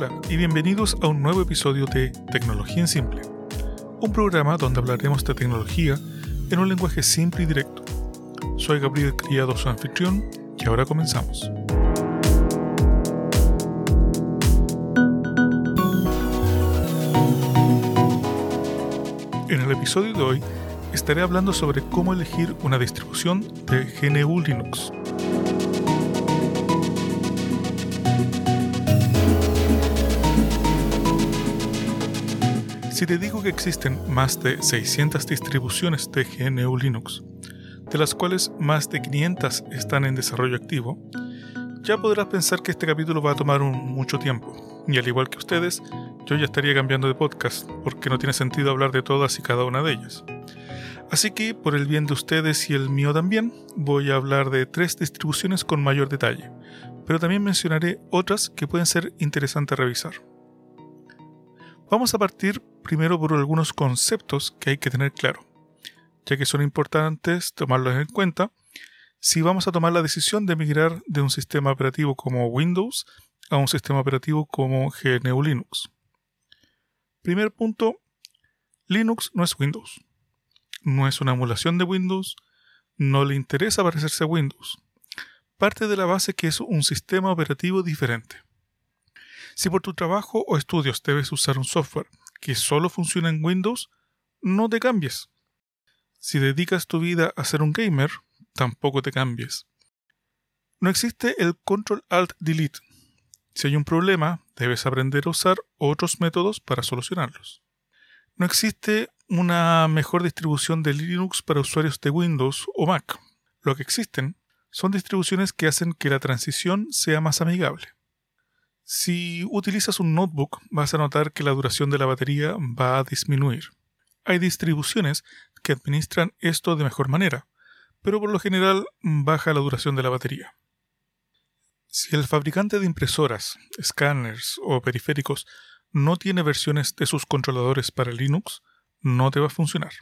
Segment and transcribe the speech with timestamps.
[0.00, 3.20] Hola y bienvenidos a un nuevo episodio de Tecnología en Simple,
[4.00, 5.98] un programa donde hablaremos de tecnología
[6.50, 7.84] en un lenguaje simple y directo.
[8.58, 10.24] Soy Gabriel Criado, su anfitrión,
[10.56, 11.50] y ahora comenzamos.
[19.48, 20.42] En el episodio de hoy
[20.92, 24.92] estaré hablando sobre cómo elegir una distribución de GNU Linux.
[32.98, 37.22] Si te digo que existen más de 600 distribuciones de GNU Linux,
[37.88, 40.98] de las cuales más de 500 están en desarrollo activo,
[41.82, 45.38] ya podrás pensar que este capítulo va a tomar mucho tiempo, y al igual que
[45.38, 45.80] ustedes,
[46.26, 49.64] yo ya estaría cambiando de podcast, porque no tiene sentido hablar de todas y cada
[49.64, 50.24] una de ellas.
[51.08, 54.66] Así que, por el bien de ustedes y el mío también, voy a hablar de
[54.66, 56.50] tres distribuciones con mayor detalle,
[57.06, 60.14] pero también mencionaré otras que pueden ser interesantes revisar.
[61.90, 65.40] Vamos a partir primero por algunos conceptos que hay que tener claro,
[66.26, 68.52] ya que son importantes tomarlos en cuenta
[69.20, 73.06] si vamos a tomar la decisión de migrar de un sistema operativo como Windows
[73.48, 75.88] a un sistema operativo como GNU Linux.
[77.22, 78.02] Primer punto,
[78.86, 80.04] Linux no es Windows.
[80.82, 82.36] No es una emulación de Windows,
[82.98, 84.76] no le interesa parecerse a Windows.
[85.56, 88.36] Parte de la base que es un sistema operativo diferente.
[89.58, 92.06] Si por tu trabajo o estudios debes usar un software
[92.40, 93.90] que solo funciona en Windows,
[94.40, 95.30] no te cambies.
[96.20, 98.08] Si dedicas tu vida a ser un gamer,
[98.54, 99.66] tampoco te cambies.
[100.78, 102.78] No existe el Control Alt Delete.
[103.52, 107.64] Si hay un problema, debes aprender a usar otros métodos para solucionarlos.
[108.36, 113.18] No existe una mejor distribución de Linux para usuarios de Windows o Mac.
[113.62, 114.36] Lo que existen
[114.70, 117.97] son distribuciones que hacen que la transición sea más amigable.
[118.90, 123.04] Si utilizas un notebook, vas a notar que la duración de la batería va a
[123.04, 123.64] disminuir.
[124.24, 125.24] Hay distribuciones
[125.62, 127.46] que administran esto de mejor manera,
[128.00, 130.54] pero por lo general baja la duración de la batería.
[131.88, 135.46] Si el fabricante de impresoras, escáneres o periféricos
[135.92, 138.62] no tiene versiones de sus controladores para Linux,
[139.02, 139.92] no te va a funcionar.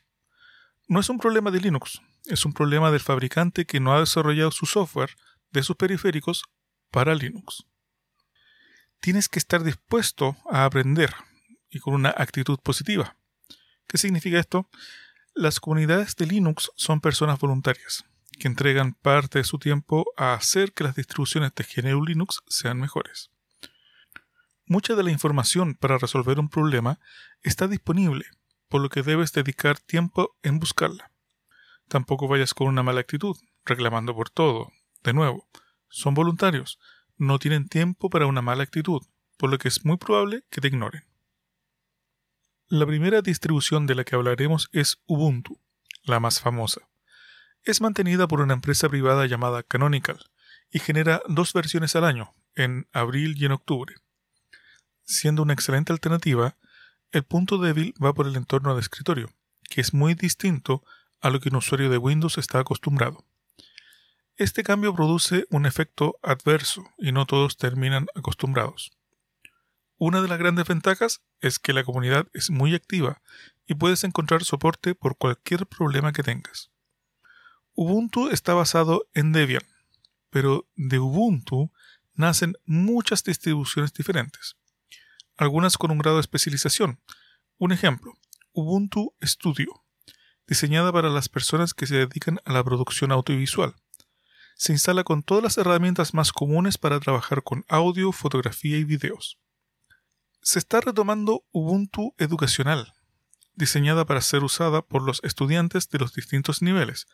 [0.86, 4.52] No es un problema de Linux, es un problema del fabricante que no ha desarrollado
[4.52, 5.16] su software
[5.50, 6.44] de sus periféricos
[6.92, 7.66] para Linux
[9.00, 11.14] tienes que estar dispuesto a aprender
[11.70, 13.16] y con una actitud positiva.
[13.86, 14.68] ¿Qué significa esto?
[15.34, 18.04] Las comunidades de Linux son personas voluntarias
[18.38, 22.78] que entregan parte de su tiempo a hacer que las distribuciones de GNU Linux sean
[22.78, 23.30] mejores.
[24.66, 26.98] Mucha de la información para resolver un problema
[27.42, 28.26] está disponible,
[28.68, 31.12] por lo que debes dedicar tiempo en buscarla.
[31.88, 34.72] Tampoco vayas con una mala actitud, reclamando por todo.
[35.04, 35.48] De nuevo,
[35.88, 36.80] son voluntarios,
[37.18, 39.02] no tienen tiempo para una mala actitud,
[39.36, 41.04] por lo que es muy probable que te ignoren.
[42.68, 45.60] La primera distribución de la que hablaremos es Ubuntu,
[46.02, 46.88] la más famosa.
[47.62, 50.18] Es mantenida por una empresa privada llamada Canonical
[50.70, 53.94] y genera dos versiones al año, en abril y en octubre.
[55.04, 56.56] Siendo una excelente alternativa,
[57.12, 59.30] el punto débil va por el entorno de escritorio,
[59.68, 60.84] que es muy distinto
[61.20, 63.24] a lo que un usuario de Windows está acostumbrado.
[64.38, 68.92] Este cambio produce un efecto adverso y no todos terminan acostumbrados.
[69.96, 73.22] Una de las grandes ventajas es que la comunidad es muy activa
[73.66, 76.70] y puedes encontrar soporte por cualquier problema que tengas.
[77.72, 79.62] Ubuntu está basado en Debian,
[80.28, 81.72] pero de Ubuntu
[82.12, 84.56] nacen muchas distribuciones diferentes,
[85.38, 87.00] algunas con un grado de especialización.
[87.56, 88.12] Un ejemplo,
[88.52, 89.82] Ubuntu Studio,
[90.46, 93.76] diseñada para las personas que se dedican a la producción audiovisual
[94.56, 99.38] se instala con todas las herramientas más comunes para trabajar con audio, fotografía y videos.
[100.40, 102.94] Se está retomando Ubuntu Educacional,
[103.54, 107.06] diseñada para ser usada por los estudiantes de los distintos niveles,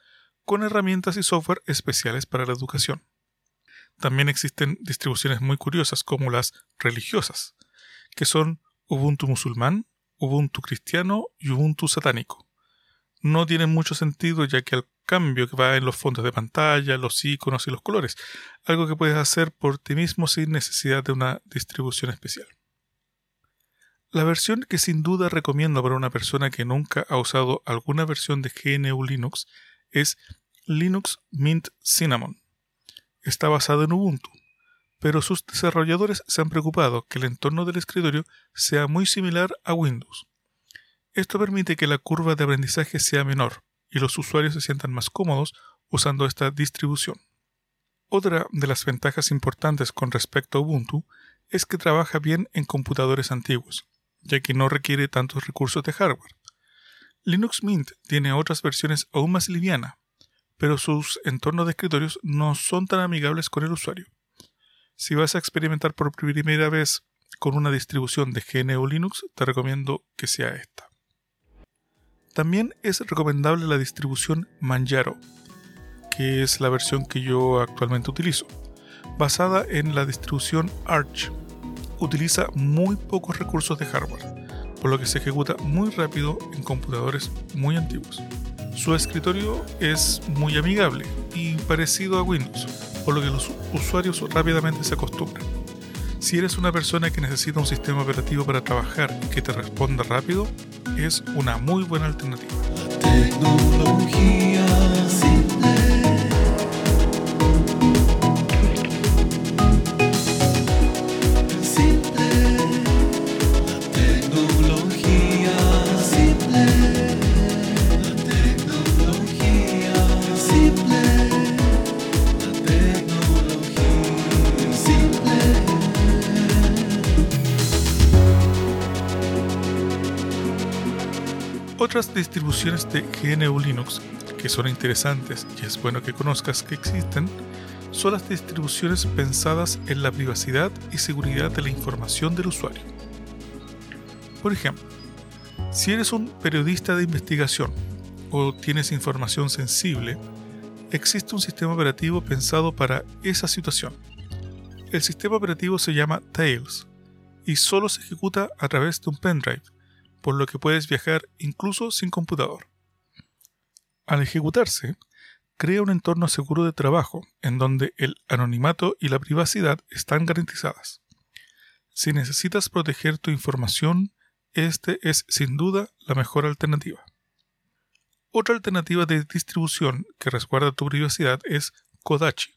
[0.45, 3.05] con herramientas y software especiales para la educación.
[3.99, 7.57] También existen distribuciones muy curiosas como las religiosas,
[8.15, 9.87] que son Ubuntu musulmán,
[10.17, 12.47] Ubuntu cristiano y Ubuntu satánico.
[13.23, 16.99] No tienen mucho sentido ya que al cambio que va en los fondos de pantalla,
[16.99, 18.17] los iconos y los colores,
[18.65, 22.47] algo que puedes hacer por ti mismo sin necesidad de una distribución especial.
[24.11, 28.43] La versión que sin duda recomiendo para una persona que nunca ha usado alguna versión
[28.43, 29.47] de GNU Linux
[29.91, 30.19] es
[30.67, 32.43] Linux Mint Cinnamon.
[33.23, 34.31] Está basado en Ubuntu,
[34.99, 39.75] pero sus desarrolladores se han preocupado que el entorno del escritorio sea muy similar a
[39.75, 40.27] Windows.
[41.15, 45.11] Esto permite que la curva de aprendizaje sea menor, y los usuarios se sientan más
[45.11, 45.53] cómodos
[45.89, 47.17] usando esta distribución.
[48.09, 51.05] Otra de las ventajas importantes con respecto a Ubuntu
[51.51, 53.85] es que trabaja bien en computadores antiguos,
[54.23, 56.35] ya que no requiere tantos recursos de hardware.
[57.25, 59.95] Linux Mint tiene otras versiones aún más livianas,
[60.57, 64.07] pero sus entornos de escritorios no son tan amigables con el usuario.
[64.97, 67.03] Si vas a experimentar por primera vez
[67.39, 70.92] con una distribución de GNU Linux, te recomiendo que sea esta.
[72.33, 75.19] También es recomendable la distribución Manjaro,
[76.17, 78.47] que es la versión que yo actualmente utilizo,
[79.19, 81.31] basada en la distribución Arch.
[81.99, 84.25] Utiliza muy pocos recursos de hardware,
[84.81, 88.23] por lo que se ejecuta muy rápido en computadores muy antiguos.
[88.75, 92.67] Su escritorio es muy amigable y parecido a Windows,
[93.05, 95.47] por lo que los usuarios rápidamente se acostumbran.
[96.19, 100.03] Si eres una persona que necesita un sistema operativo para trabajar y que te responda
[100.03, 100.49] rápido,
[100.97, 102.53] es una muy buena alternativa.
[131.93, 134.01] Otras distribuciones de GNU Linux
[134.39, 137.29] que son interesantes y es bueno que conozcas que existen
[137.91, 142.81] son las distribuciones pensadas en la privacidad y seguridad de la información del usuario.
[144.43, 144.83] Por ejemplo,
[145.71, 147.71] si eres un periodista de investigación
[148.31, 150.17] o tienes información sensible,
[150.93, 153.93] existe un sistema operativo pensado para esa situación.
[154.93, 156.87] El sistema operativo se llama Tails
[157.45, 159.61] y solo se ejecuta a través de un pendrive
[160.23, 162.69] por lo que puedes viajar incluso sin computador.
[164.07, 164.97] Al ejecutarse,
[165.59, 171.03] crea un entorno seguro de trabajo en donde el anonimato y la privacidad están garantizadas.
[171.95, 174.13] Si necesitas proteger tu información,
[174.55, 177.05] este es sin duda la mejor alternativa.
[178.31, 181.73] Otra alternativa de distribución que resguarda tu privacidad es
[182.03, 182.55] Kodachi,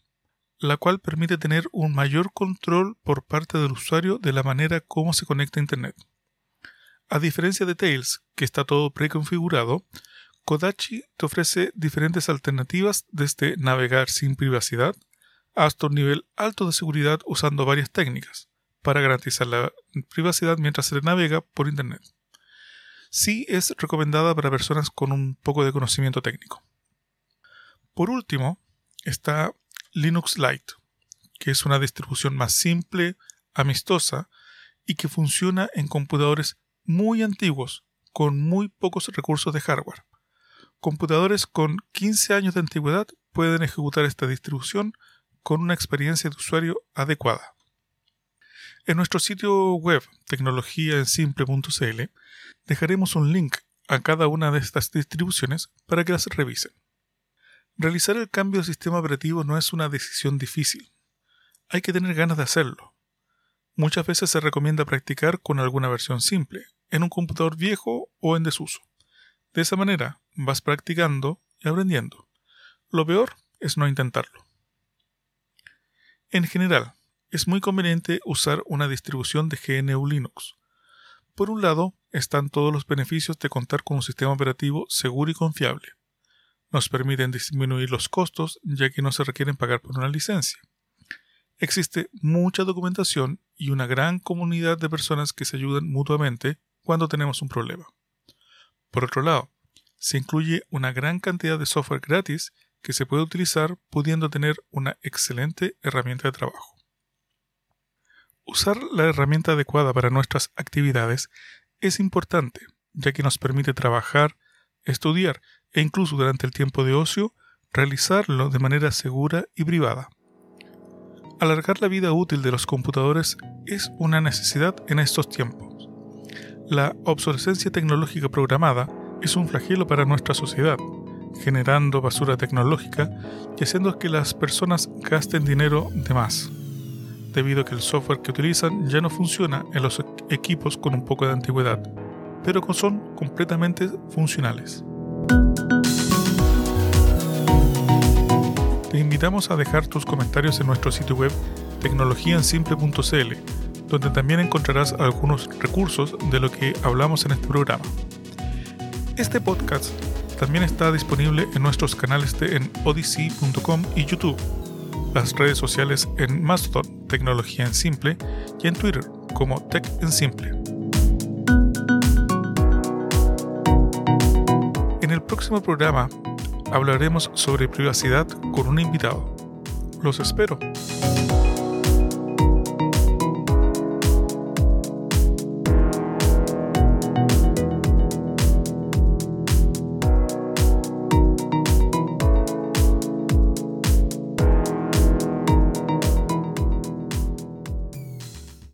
[0.58, 5.14] la cual permite tener un mayor control por parte del usuario de la manera como
[5.14, 5.96] se conecta a Internet.
[7.10, 9.86] A diferencia de Tails, que está todo preconfigurado,
[10.44, 14.96] Kodachi te ofrece diferentes alternativas desde navegar sin privacidad
[15.56, 18.50] hasta un nivel alto de seguridad usando varias técnicas
[18.82, 19.72] para garantizar la
[20.10, 22.02] privacidad mientras se navega por Internet.
[23.10, 26.64] Sí es recomendada para personas con un poco de conocimiento técnico.
[27.94, 28.60] Por último,
[29.04, 29.54] está
[29.94, 30.74] Linux Lite,
[31.40, 33.16] que es una distribución más simple,
[33.54, 34.30] amistosa
[34.86, 37.84] y que funciona en computadores muy antiguos,
[38.14, 40.06] con muy pocos recursos de hardware.
[40.80, 44.94] Computadores con 15 años de antigüedad pueden ejecutar esta distribución
[45.44, 47.56] con una experiencia de usuario adecuada.
[48.86, 52.02] En nuestro sitio web tecnologiaensimple.cl
[52.66, 53.58] dejaremos un link
[53.88, 56.72] a cada una de estas distribuciones para que las revisen.
[57.78, 60.92] Realizar el cambio de sistema operativo no es una decisión difícil.
[61.68, 62.96] Hay que tener ganas de hacerlo.
[63.76, 66.66] Muchas veces se recomienda practicar con alguna versión simple,
[66.96, 68.80] en un computador viejo o en desuso.
[69.54, 72.28] De esa manera vas practicando y aprendiendo.
[72.90, 74.46] Lo peor es no intentarlo.
[76.30, 76.94] En general,
[77.32, 80.56] es muy conveniente usar una distribución de GNU Linux.
[81.36, 85.34] Por un lado, están todos los beneficios de contar con un sistema operativo seguro y
[85.34, 85.90] confiable.
[86.72, 90.60] Nos permiten disminuir los costos ya que no se requieren pagar por una licencia.
[91.58, 97.42] Existe mucha documentación y una gran comunidad de personas que se ayudan mutuamente cuando tenemos
[97.42, 97.86] un problema.
[98.92, 99.52] Por otro lado,
[99.98, 104.98] se incluye una gran cantidad de software gratis que se puede utilizar pudiendo tener una
[105.02, 106.78] excelente herramienta de trabajo.
[108.46, 111.30] Usar la herramienta adecuada para nuestras actividades
[111.82, 112.62] es importante,
[112.94, 114.38] ya que nos permite trabajar,
[114.84, 115.42] estudiar
[115.74, 117.34] e incluso durante el tiempo de ocio
[117.74, 120.10] realizarlo de manera segura y privada.
[121.42, 125.75] Alargar la vida útil de los computadores es una necesidad en estos tiempos.
[126.68, 128.90] La obsolescencia tecnológica programada
[129.22, 130.78] es un flagelo para nuestra sociedad,
[131.44, 133.08] generando basura tecnológica
[133.56, 136.50] y haciendo que las personas gasten dinero de más,
[137.34, 141.06] debido a que el software que utilizan ya no funciona en los equipos con un
[141.06, 141.84] poco de antigüedad,
[142.44, 144.84] pero son completamente funcionales.
[148.90, 151.32] Te invitamos a dejar tus comentarios en nuestro sitio web
[151.82, 157.84] tecnologiaensimple.cl donde también encontrarás algunos recursos de lo que hablamos en este programa.
[159.18, 159.92] Este podcast
[160.40, 164.38] también está disponible en nuestros canales de en odyssey.com y YouTube.
[165.14, 168.18] las redes sociales en Mastodon, Tecnología en Simple,
[168.62, 170.50] y en Twitter como Tech en Simple.
[175.02, 176.10] En el próximo programa
[176.72, 179.34] hablaremos sobre privacidad con un invitado.
[180.02, 180.60] Los espero.